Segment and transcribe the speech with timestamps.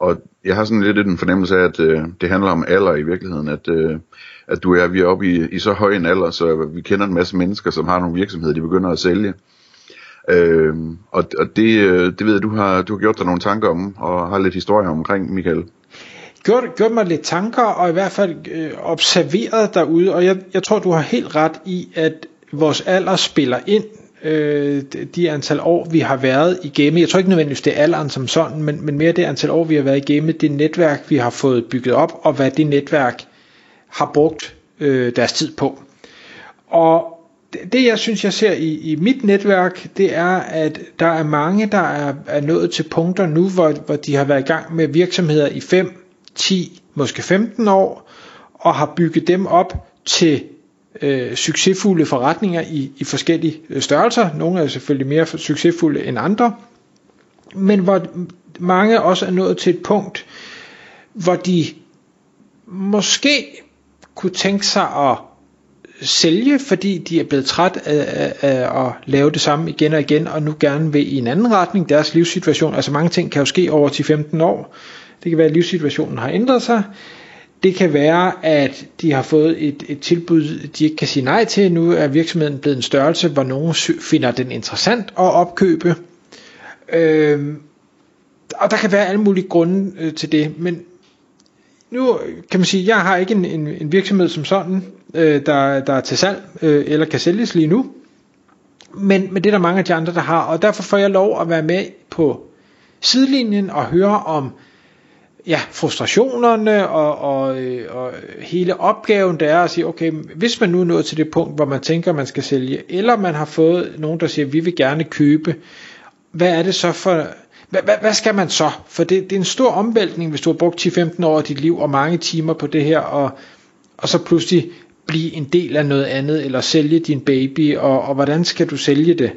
[0.00, 3.02] Og jeg har sådan lidt en fornemmelse af, at øh, det handler om alder i
[3.02, 3.48] virkeligheden.
[3.48, 3.96] At, øh,
[4.48, 7.06] at du er, vi er oppe i, i så høj en alder, så vi kender
[7.06, 9.34] en masse mennesker, som har nogle virksomheder, de begynder at sælge.
[10.30, 10.74] Øh,
[11.12, 13.68] og og det, øh, det ved jeg, du har, du har gjort dig nogle tanker
[13.68, 15.64] om, og har lidt historie omkring, Michael.
[16.42, 20.62] Gjort, gjort mig lidt tanker, og i hvert fald øh, observeret derude, og jeg, jeg
[20.62, 23.84] tror, du har helt ret i, at vores alder spiller ind
[24.24, 24.82] øh,
[25.14, 27.00] de antal år, vi har været i gamet.
[27.00, 29.64] Jeg tror ikke nødvendigvis, det er alderen som sådan, men, men mere det antal år,
[29.64, 32.66] vi har været i gamet, det netværk, vi har fået bygget op, og hvad det
[32.66, 33.24] netværk
[33.88, 35.82] har brugt øh, deres tid på.
[36.66, 37.18] Og
[37.52, 41.22] det, det jeg synes, jeg ser i, i mit netværk, det er, at der er
[41.22, 44.74] mange, der er, er nået til punkter nu, hvor, hvor de har været i gang
[44.74, 48.10] med virksomheder i 5, 10, måske 15 år,
[48.54, 50.44] og har bygget dem op til
[51.02, 54.28] øh, succesfulde forretninger i, i forskellige øh, størrelser.
[54.34, 56.54] Nogle er selvfølgelig mere succesfulde end andre,
[57.54, 58.06] men hvor
[58.58, 60.26] mange også er nået til et punkt,
[61.12, 61.64] hvor de
[62.66, 63.46] måske
[64.14, 65.18] kunne tænke sig at
[66.02, 70.00] sælge, fordi de er blevet træt af, af, af at lave det samme igen og
[70.00, 72.74] igen, og nu gerne vil i en anden retning, deres livssituation.
[72.74, 74.74] Altså mange ting kan jo ske over 10-15 år.
[75.24, 76.82] Det kan være, at livssituationen har ændret sig.
[77.62, 81.44] Det kan være, at de har fået et, et tilbud, de ikke kan sige nej
[81.44, 81.72] til.
[81.72, 85.94] Nu er virksomheden blevet en størrelse, hvor nogen finder den interessant at opkøbe.
[86.92, 87.56] Øhm,
[88.54, 90.82] og der kan være alle mulige grunde øh, til det, men
[91.90, 92.18] nu
[92.50, 95.80] kan man sige, at jeg har ikke en, en, en virksomhed som sådan, øh, der,
[95.80, 97.86] der er til salg øh, eller kan sælges lige nu.
[98.94, 101.10] Men, men det er der mange af de andre, der har, og derfor får jeg
[101.10, 102.46] lov at være med på
[103.00, 104.50] sidelinjen og høre om
[105.46, 110.70] ja, frustrationerne og, og, øh, og hele opgaven der er at sige, okay, hvis man
[110.70, 113.44] nu er nået til det punkt, hvor man tænker, man skal sælge, eller man har
[113.44, 115.54] fået nogen, der siger, vi vil gerne købe,
[116.32, 117.26] hvad er det så for,
[117.68, 118.70] hvad, hvad, hvad skal man så?
[118.88, 121.60] For det, det er en stor omvæltning, hvis du har brugt 10-15 år af dit
[121.60, 123.30] liv og mange timer på det her, og,
[123.96, 124.70] og så pludselig
[125.06, 128.76] blive en del af noget andet, eller sælge din baby, og, og hvordan skal du
[128.76, 129.32] sælge det?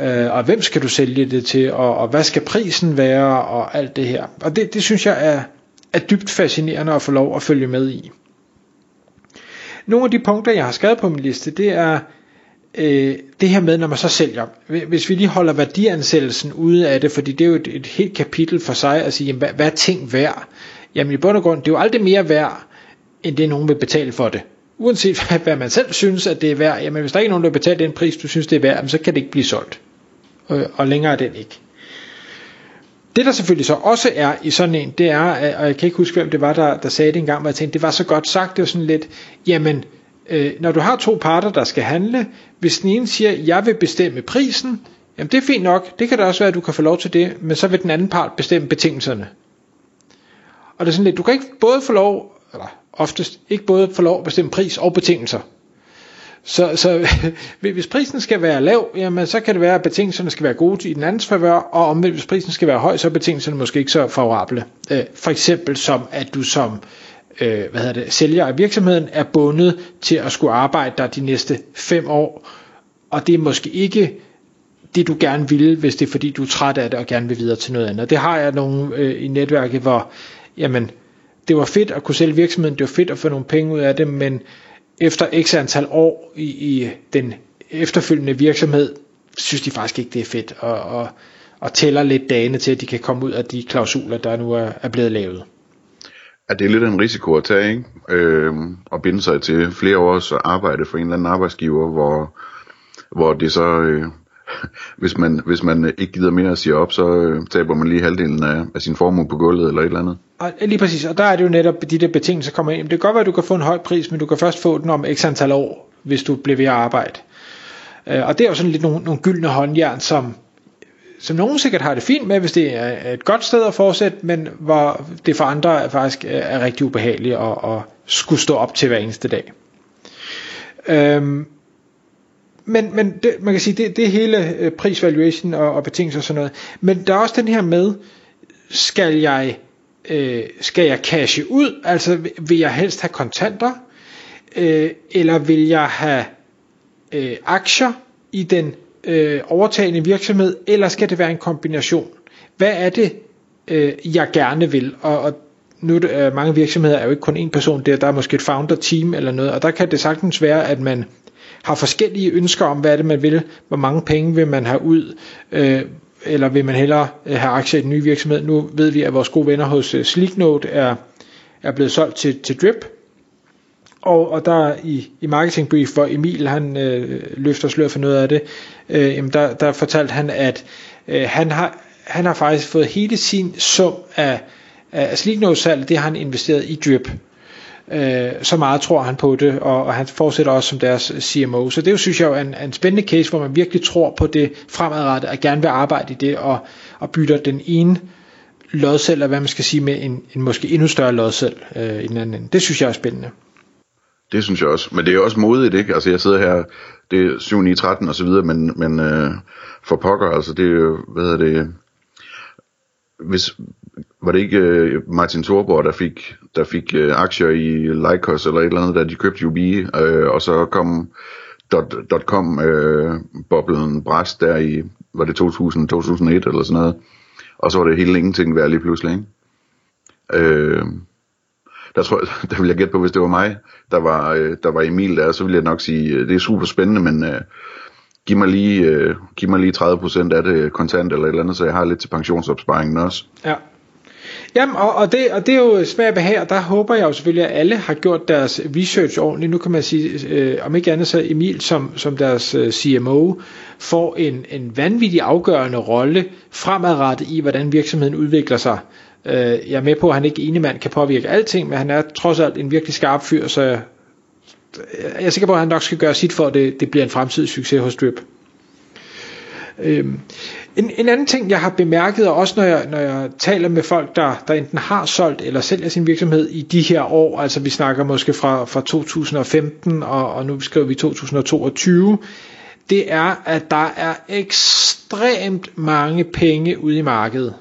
[0.00, 3.74] Øh, og hvem skal du sælge det til, og, og hvad skal prisen være, og
[3.74, 4.26] alt det her.
[4.40, 5.42] Og det, det synes jeg er,
[5.92, 8.10] er dybt fascinerende at få lov at følge med i.
[9.86, 11.98] Nogle af de punkter, jeg har skrevet på min liste, det er
[12.78, 14.46] øh, det her med, når man så sælger.
[14.88, 18.16] Hvis vi lige holder værdiansættelsen ude af det, fordi det er jo et, et helt
[18.16, 20.48] kapitel for sig at sige, jamen, hvad, hvad er ting værd?
[20.94, 22.66] Jamen i bund og grund, det er jo aldrig mere værd,
[23.22, 24.42] end det nogen vil betale for det
[24.78, 27.44] uanset hvad man selv synes, at det er værd, jamen hvis der ikke er nogen,
[27.44, 29.80] der betaler den pris, du synes, det er værd, så kan det ikke blive solgt.
[30.48, 31.60] Og, og længere er den ikke.
[33.16, 35.96] Det der selvfølgelig så også er i sådan en, det er, og jeg kan ikke
[35.96, 38.04] huske, hvem det var, der, der sagde det engang, men jeg tænkte, det var så
[38.04, 39.08] godt sagt, det var sådan lidt,
[39.46, 39.84] jamen,
[40.28, 42.26] øh, når du har to parter, der skal handle,
[42.58, 44.80] hvis den ene siger, jeg vil bestemme prisen,
[45.18, 46.98] jamen det er fint nok, det kan da også være, at du kan få lov
[46.98, 49.28] til det, men så vil den anden part bestemme betingelserne.
[50.78, 53.90] Og det er sådan lidt, du kan ikke både få lov, eller oftest ikke både
[53.94, 55.40] få lov at bestemme pris og betingelser.
[56.44, 57.08] Så, så
[57.60, 60.88] hvis prisen skal være lav, jamen, så kan det være, at betingelserne skal være gode
[60.88, 63.78] i den andens favør, og omvendt, hvis prisen skal være høj, så er betingelserne måske
[63.78, 64.64] ikke så favorable.
[64.90, 66.82] Øh, for eksempel som, at du som
[67.40, 71.20] øh, hvad hedder det, sælger af virksomheden er bundet til at skulle arbejde der de
[71.20, 72.48] næste fem år,
[73.10, 74.14] og det er måske ikke
[74.94, 77.28] det, du gerne ville, hvis det er fordi, du er træt af det og gerne
[77.28, 78.10] vil videre til noget andet.
[78.10, 80.10] Det har jeg nogle øh, i netværket, hvor
[80.56, 80.90] jamen,
[81.48, 83.80] det var fedt at kunne sælge virksomheden, det var fedt at få nogle penge ud
[83.80, 84.42] af det, men
[85.00, 87.34] efter x antal år i, i den
[87.70, 88.94] efterfølgende virksomhed,
[89.38, 91.08] synes de faktisk ikke, det er fedt, og, og,
[91.60, 94.52] og tæller lidt dagene til, at de kan komme ud af de klausuler, der nu
[94.52, 95.44] er, er blevet lavet.
[96.50, 97.84] Ja, det er lidt en risiko at tage, ikke?
[98.08, 98.54] Øh,
[98.92, 102.38] at binde sig til flere års arbejde for en eller anden arbejdsgiver, hvor,
[103.16, 104.04] hvor det så øh,
[105.00, 107.88] hvis, man, hvis man øh, ikke gider mere at sige op, så øh, taber man
[107.88, 110.18] lige halvdelen af, af sin formue på gulvet eller et eller andet.
[110.38, 112.82] Og øh, lige præcis, og der er det jo netop de der betingelser kommer ind.
[112.82, 114.62] Det kan godt være, at du kan få en høj pris, men du kan først
[114.62, 117.20] få den om x antal år, hvis du bliver ved at arbejde.
[118.06, 120.34] Øh, og det er jo sådan lidt nogle, nogle gyldne håndjern, som,
[121.20, 124.18] som nogen sikkert har det fint med, hvis det er et godt sted at fortsætte,
[124.22, 128.54] men hvor det for andre er faktisk øh, er rigtig ubehageligt at, at skulle stå
[128.54, 129.52] op til hver eneste dag.
[130.88, 131.46] Øhm,
[132.68, 136.20] men, men det, man kan sige, det, det er hele øh, prisvaluation og, og betingelser
[136.20, 136.52] og sådan noget.
[136.80, 137.94] Men der er også den her med,
[138.70, 139.58] skal jeg
[140.10, 143.72] øh, skal jeg cashe ud, altså vil jeg helst have kontanter,
[144.56, 146.24] øh, eller vil jeg have
[147.12, 147.92] øh, aktier
[148.32, 148.74] i den
[149.04, 152.08] øh, overtagende virksomhed, eller skal det være en kombination?
[152.56, 153.12] Hvad er det,
[153.68, 154.94] øh, jeg gerne vil?
[155.02, 155.38] Og, og
[155.80, 158.34] nu er øh, mange virksomheder er jo ikke kun en person, der, der er måske
[158.34, 161.04] et founder team eller noget, og der kan det sagtens være, at man
[161.62, 164.82] har forskellige ønsker om, hvad er det man vil, hvor mange penge vil man have
[164.82, 165.14] ud,
[165.52, 165.82] øh,
[166.26, 168.42] eller vil man hellere øh, have aktier i den nye virksomhed.
[168.42, 170.94] Nu ved vi, at vores gode venner hos øh, Sleeknote er,
[171.62, 172.84] er blevet solgt til, til Drip,
[174.02, 178.16] og, og der i, i marketing brief, hvor Emil han øh, løfter slør for noget
[178.16, 178.42] af det,
[178.88, 180.64] øh, jamen der, der fortalte han, at
[181.08, 184.40] øh, han, har, han har faktisk fået hele sin sum af,
[184.92, 187.10] af Sleeknote-salg, det har han investeret i Drip.
[187.92, 191.70] Øh, så meget tror han på det, og, og han fortsætter også som deres CMO.
[191.70, 194.26] Så det jo, synes jeg er en, en spændende case, hvor man virkelig tror på
[194.26, 196.58] det fremadrettet, og gerne vil arbejde i det, og,
[196.98, 198.00] og bytter den ene
[198.72, 202.06] lodsel, eller hvad man skal sige, med en, en måske endnu større lodsel øh, i
[202.06, 202.48] den anden ende.
[202.52, 203.30] Det synes jeg er spændende.
[204.32, 204.88] Det synes jeg også.
[204.92, 205.94] Men det er også modigt, ikke?
[205.94, 206.64] Altså jeg sidder her,
[207.10, 209.30] det er 7, 9, 13 og så videre, men, men øh,
[209.82, 211.74] for pokker, altså det er jo, hvad hedder det,
[213.20, 213.56] hvis,
[214.22, 218.60] var det ikke øh, Martin Thorborg, der fik, der fik øh, aktier i Lycos eller
[218.60, 221.10] et eller andet, da de købte UB, øh, og så kom
[221.72, 223.20] dot, dot .com øh,
[223.50, 224.82] boblen bræst der i,
[225.14, 226.96] var det 2000, 2001 eller sådan noget,
[227.58, 229.24] og så var det hele ingenting værd lige pludselig, ikke?
[230.34, 230.82] Øh,
[231.94, 233.56] der tror jeg, der ville jeg gætte på, hvis det var mig,
[233.90, 236.38] der var, øh, der var Emil der, så ville jeg nok sige, øh, det er
[236.38, 237.40] super spændende, men øh,
[238.28, 241.56] giv mig lige, øh, giv mig lige 30% af det kontant eller et eller andet,
[241.56, 243.24] så jeg har lidt til pensionsopsparingen også.
[243.44, 243.54] Ja.
[244.56, 247.02] Jamen, og, og, det, og det er jo smag at her, og der håber jeg
[247.02, 249.50] jo selvfølgelig, at alle har gjort deres research ordentligt.
[249.50, 253.34] Nu kan man sige, øh, om ikke andet så Emil som, som deres øh, CMO
[253.78, 258.78] får en, en vanvittig afgørende rolle fremadrettet i, hvordan virksomheden udvikler sig.
[259.24, 261.90] Øh, jeg er med på, at han ikke ene mand kan påvirke alting, men han
[261.90, 263.78] er trods alt en virkelig skarp fyr, så
[264.76, 266.90] jeg, jeg er sikker på, at han nok skal gøre sit for, at det, det
[266.90, 268.20] bliver en fremtidig succes hos Drip.
[269.82, 270.20] Øhm,
[270.76, 273.82] en, en anden ting, jeg har bemærket, og også når jeg, når jeg taler med
[273.82, 277.60] folk, der, der enten har solgt eller sælger sin virksomhed i de her år, altså
[277.60, 282.18] vi snakker måske fra, fra 2015, og, og nu skriver vi 2022,
[282.90, 287.54] det er, at der er ekstremt mange penge ude i markedet.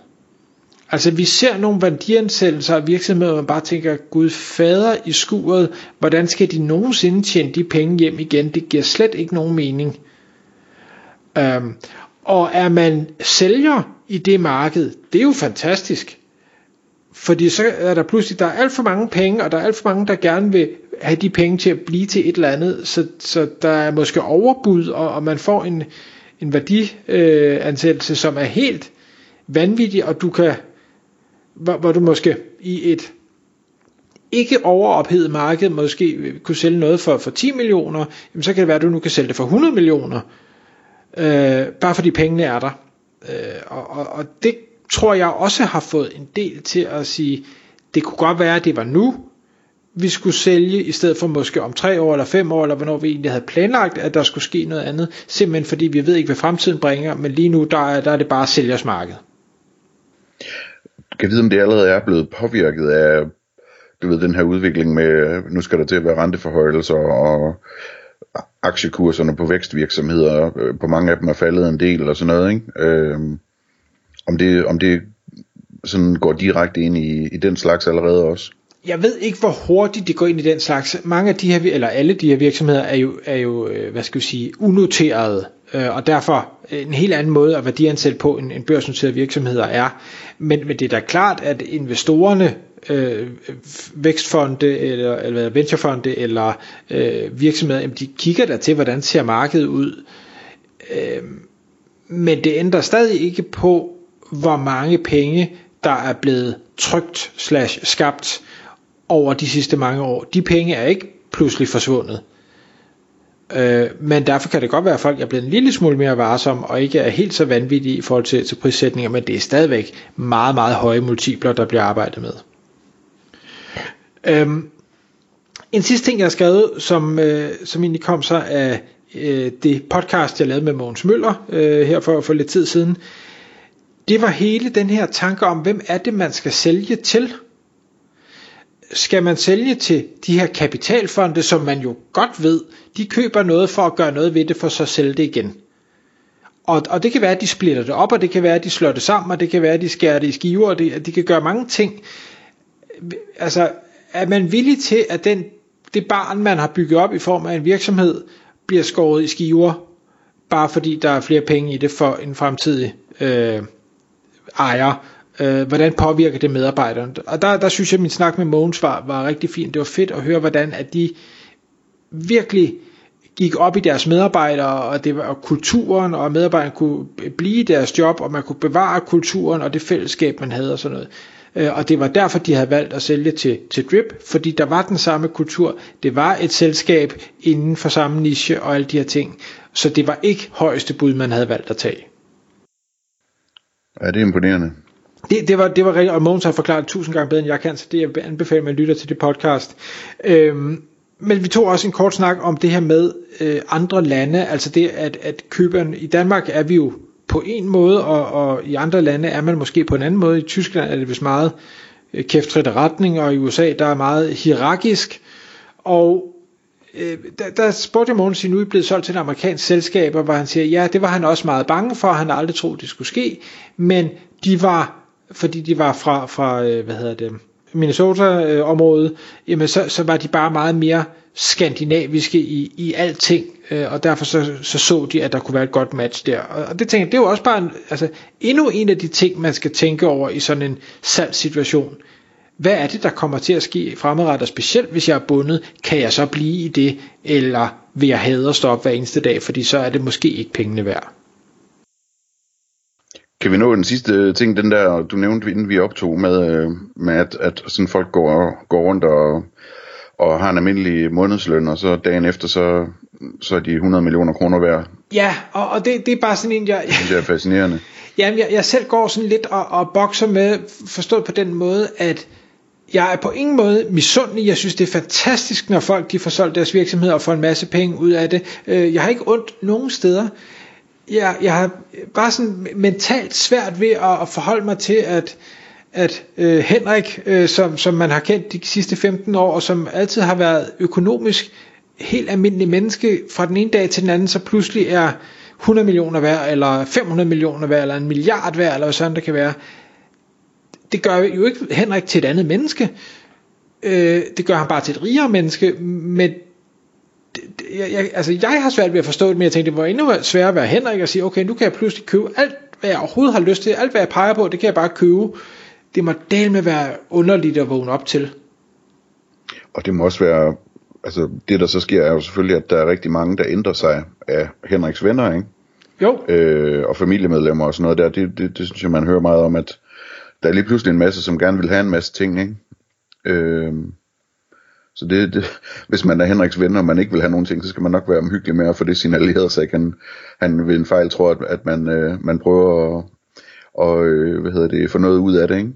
[0.92, 5.69] Altså vi ser nogle værdiansættelser af virksomheder, hvor man bare tænker, Gud fader i skuret,
[6.00, 8.50] hvordan skal de nogensinde tjene de penge hjem igen?
[8.50, 10.00] Det giver slet ikke nogen mening.
[11.38, 11.74] Øhm,
[12.24, 16.19] og er man sælger i det marked, det er jo fantastisk.
[17.13, 19.75] Fordi så er der pludselig, der er alt for mange penge, og der er alt
[19.75, 20.69] for mange, der gerne vil
[21.01, 22.88] have de penge til at blive til et eller andet.
[22.88, 25.84] Så, så der er måske overbud, og, og man får en,
[26.39, 28.92] en værdiansættelse, øh, som er helt
[29.48, 30.54] vanvittig, og du kan,
[31.59, 33.13] hvor, hvor du måske i et
[34.31, 38.68] ikke overophedet marked måske kunne sælge noget for, for 10 millioner, jamen så kan det
[38.68, 40.21] være, at du nu kan sælge det for 100 millioner
[41.18, 42.80] øh, bare fordi pengene er der.
[43.30, 44.56] Øh, og, og, og det
[44.92, 47.45] tror jeg også har fået en del til at sige,
[47.94, 49.15] det kunne godt være, at det var nu,
[49.95, 52.98] vi skulle sælge, i stedet for måske om tre år eller fem år, eller hvornår
[52.98, 56.27] vi egentlig havde planlagt, at der skulle ske noget andet, simpelthen fordi vi ved ikke,
[56.27, 59.15] hvad fremtiden bringer, men lige nu, der der er det bare sælgers marked.
[61.19, 63.25] Kan vide, om det allerede er blevet påvirket af
[64.01, 67.56] du ved, den her udvikling med, nu skal der til at være renteforhøjelser, og
[68.63, 72.53] aktiekurserne på vækstvirksomheder, øh, på mange af dem er faldet en del og sådan noget,
[72.53, 72.65] ikke?
[72.80, 73.20] Øh,
[74.27, 75.01] om, det, om det
[75.84, 78.51] sådan går direkte ind i, i den slags allerede også?
[78.88, 80.98] Jeg ved ikke, hvor hurtigt det går ind i den slags.
[81.03, 84.03] Mange af de her, eller alle de her virksomheder er jo, er jo øh, hvad
[84.03, 88.51] skal vi sige, unoterede, øh, og derfor en helt anden måde at værdiansætte på, en,
[88.51, 90.01] en børsnoterede virksomheder er.
[90.38, 92.56] Men, men det er da klart, at investorerne
[92.89, 93.27] øh,
[93.94, 96.53] vækstfonde eller, eller venturefonde eller
[96.89, 100.03] øh, virksomheder, jamen de kigger der til, hvordan ser markedet ud.
[100.91, 101.24] Øh,
[102.08, 103.94] men det ændrer stadig ikke på,
[104.32, 108.41] hvor mange penge, der er blevet trygt slash skabt
[109.10, 110.24] over de sidste mange år.
[110.24, 112.22] De penge er ikke pludselig forsvundet.
[113.56, 116.18] Øh, men derfor kan det godt være, at folk er blevet en lille smule mere
[116.18, 119.40] varsomme, og ikke er helt så vanvittige i forhold til, til prissætninger, men det er
[119.40, 122.32] stadigvæk meget, meget høje multipler, der bliver arbejdet med.
[124.24, 124.70] Øhm,
[125.72, 128.82] en sidste ting, jeg har skrevet, som, øh, som egentlig kom så af
[129.16, 132.98] øh, det podcast, jeg lavede med Mogens Møller øh, her for, for lidt tid siden,
[134.08, 137.34] det var hele den her tanke om, hvem er det, man skal sælge til?
[138.94, 142.62] Skal man sælge til de her kapitalfonde, som man jo godt ved,
[142.98, 145.56] de køber noget for at gøre noget ved det, for så at sælge det igen?
[146.63, 148.63] Og, og det kan være, at de splitter det op, og det kan være, at
[148.63, 150.79] de slår det sammen, og det kan være, at de skærer det i skiver, og
[150.79, 152.01] det, de kan gøre mange ting.
[153.39, 153.72] altså,
[154.13, 155.46] er man villig til, at den,
[155.94, 158.24] det barn, man har bygget op i form af en virksomhed,
[158.67, 159.74] bliver skåret i skiver,
[160.50, 163.62] bare fordi der er flere penge i det for en fremtidig øh,
[164.60, 165.06] ejer.
[165.39, 167.13] Øh, hvordan påvirker det medarbejderne?
[167.27, 169.74] Og der, der synes jeg, at min snak med Mogens var, var rigtig fint.
[169.74, 171.10] Det var fedt at høre, hvordan at de
[172.12, 172.74] virkelig
[173.36, 177.06] gik op i deres medarbejdere, og det var kulturen, og medarbejderne kunne
[177.38, 180.79] blive i deres job, og man kunne bevare kulturen og det fællesskab, man havde og
[180.79, 181.10] sådan noget.
[181.56, 184.65] Øh, og det var derfor, de havde valgt at sælge til, til Drip, fordi der
[184.65, 185.77] var den samme kultur.
[186.03, 189.39] Det var et selskab inden for samme niche og alle de her ting.
[189.74, 192.08] Så det var ikke højeste bud, man havde valgt at tage.
[194.01, 194.72] Ja, det er imponerende.
[195.29, 197.62] Det, det, var, det var rigtigt, og Mogens har forklaret tusind gange bedre, end jeg
[197.62, 199.77] kan, så det jeg anbefaler, at man lytter til det podcast.
[200.24, 200.83] Øhm,
[201.19, 204.69] men vi tog også en kort snak om det her med øh, andre lande, altså
[204.69, 206.93] det at, at køberen, i Danmark er vi jo
[207.27, 210.39] på en måde, og, og i andre lande er man måske på en anden måde.
[210.39, 211.51] I Tyskland er det vist meget
[212.13, 215.21] øh, kæftrit retning, og i USA der er meget hierarkisk.
[215.77, 216.33] Og
[216.93, 220.33] øh, der, der spurgte jeg Mogens, nu er blevet solgt til et amerikansk selskab, hvor
[220.33, 223.07] han siger, ja, det var han også meget bange for, han aldrig troede, det skulle
[223.07, 223.39] ske,
[223.77, 224.09] men
[224.43, 227.31] de var, fordi de var fra, fra øh, hvad hedder det,
[227.74, 229.15] Minnesota-området,
[229.48, 231.03] jamen så, så var de bare meget mere
[231.34, 235.63] skandinaviske i, i alting, øh, og derfor så, så så de, at der kunne være
[235.63, 236.39] et godt match der.
[236.39, 238.07] Og det tænker jeg, det er jo også bare en, altså,
[238.41, 241.96] endnu en af de ting, man skal tænke over i sådan en salgssituation.
[242.57, 246.00] Hvad er det, der kommer til at ske fremadrettet, specielt hvis jeg er bundet, kan
[246.00, 249.63] jeg så blive i det, eller vil jeg have at stoppe hver eneste dag, fordi
[249.63, 251.16] så er det måske ikke pengene værd.
[253.41, 256.70] Kan vi nå den sidste ting, den der, du nævnte, inden vi optog, med, øh,
[256.96, 259.44] med at, at sådan folk går, går rundt og,
[260.20, 262.86] og har en almindelig månedsløn, og så dagen efter, så,
[263.41, 264.88] så er de 100 millioner kroner værd.
[265.13, 266.86] Ja, og, og det, det er bare sådan en, jeg...
[267.10, 267.79] Det er fascinerende.
[268.17, 271.88] Jamen, jeg, jeg selv går sådan lidt og, og bokser med, forstået på den måde,
[271.98, 272.27] at
[272.94, 274.46] jeg er på ingen måde misundelig.
[274.46, 277.41] Jeg synes, det er fantastisk, når folk de får solgt deres virksomhed og får en
[277.41, 278.62] masse penge ud af det.
[278.67, 280.27] Øh, jeg har ikke ondt nogen steder
[281.12, 281.70] jeg, jeg har
[282.14, 285.38] bare sådan mentalt svært ved at, at forholde mig til, at,
[285.94, 289.88] at øh, Henrik, øh, som, som man har kendt de sidste 15 år, og som
[289.94, 291.52] altid har været økonomisk
[292.00, 295.12] helt almindelig menneske, fra den ene dag til den anden, så pludselig er
[295.60, 299.24] 100 millioner værd, eller 500 millioner værd, eller en milliard værd, eller hvad sådan det
[299.24, 299.54] kan være.
[300.92, 302.90] Det gør jo ikke Henrik til et andet menneske.
[303.84, 306.32] Øh, det gør ham bare til et rigere menneske, men
[307.77, 309.86] jeg, jeg, altså jeg har svært ved at forstå det, men jeg tænkte, det var
[309.86, 312.89] endnu sværere at være Henrik og sige, okay, nu kan jeg pludselig købe alt, hvad
[312.89, 315.27] jeg overhovedet har lyst til, alt hvad jeg peger på, det kan jeg bare købe.
[315.96, 318.29] Det må del med være underligt at vågne op til.
[319.74, 320.55] Og det må også være,
[321.03, 323.74] altså det der så sker er jo selvfølgelig, at der er rigtig mange, der ændrer
[323.74, 325.48] sig af Henriks venner, ikke?
[326.01, 326.19] Jo.
[326.27, 329.39] Øh, og familiemedlemmer og sådan noget der, det, det, det synes jeg, man hører meget
[329.39, 329.79] om, at
[330.43, 332.55] der er lige pludselig en masse, som gerne vil have en masse ting, ikke?
[333.25, 333.74] Øh,
[334.98, 335.46] så det, det,
[335.89, 337.92] hvis man er Henriks ven, og man ikke vil have nogen ting, så skal man
[337.92, 339.94] nok være omhyggelig med at få det signaleret, så ikke han,
[340.42, 343.04] han ved en fejl tror, at, at man, øh, man prøver at
[343.77, 345.70] og, øh, hvad hedder det, få noget ud af det, ikke?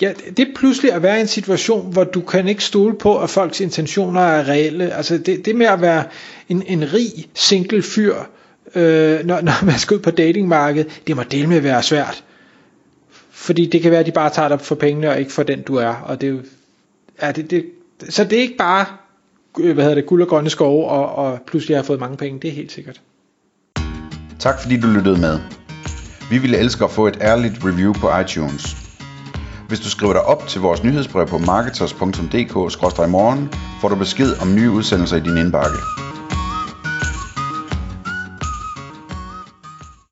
[0.00, 3.18] Ja, det er pludselig at være i en situation, hvor du kan ikke stole på,
[3.18, 4.92] at folks intentioner er reelle.
[4.92, 6.04] Altså det, det med at være
[6.48, 8.14] en, en rig single fyr,
[8.74, 12.24] øh, når, når man skal ud på datingmarkedet, det må dele med at være svært.
[13.30, 15.62] Fordi det kan være, at de bare tager dig for pengene, og ikke for den
[15.62, 15.94] du er.
[15.94, 16.42] Og det,
[17.22, 17.64] ja, det, det,
[18.08, 18.86] så det er ikke bare
[19.60, 22.16] øh, hvad hedder det, guld og grønne skove, og, og pludselig har jeg fået mange
[22.16, 23.00] penge, det er helt sikkert.
[24.38, 25.38] Tak fordi du lyttede med.
[26.30, 28.76] Vi ville elske at få et ærligt review på iTunes.
[29.68, 34.70] Hvis du skriver dig op til vores nyhedsbrev på marketers.dk-morgen, får du besked om nye
[34.70, 35.76] udsendelser i din indbakke.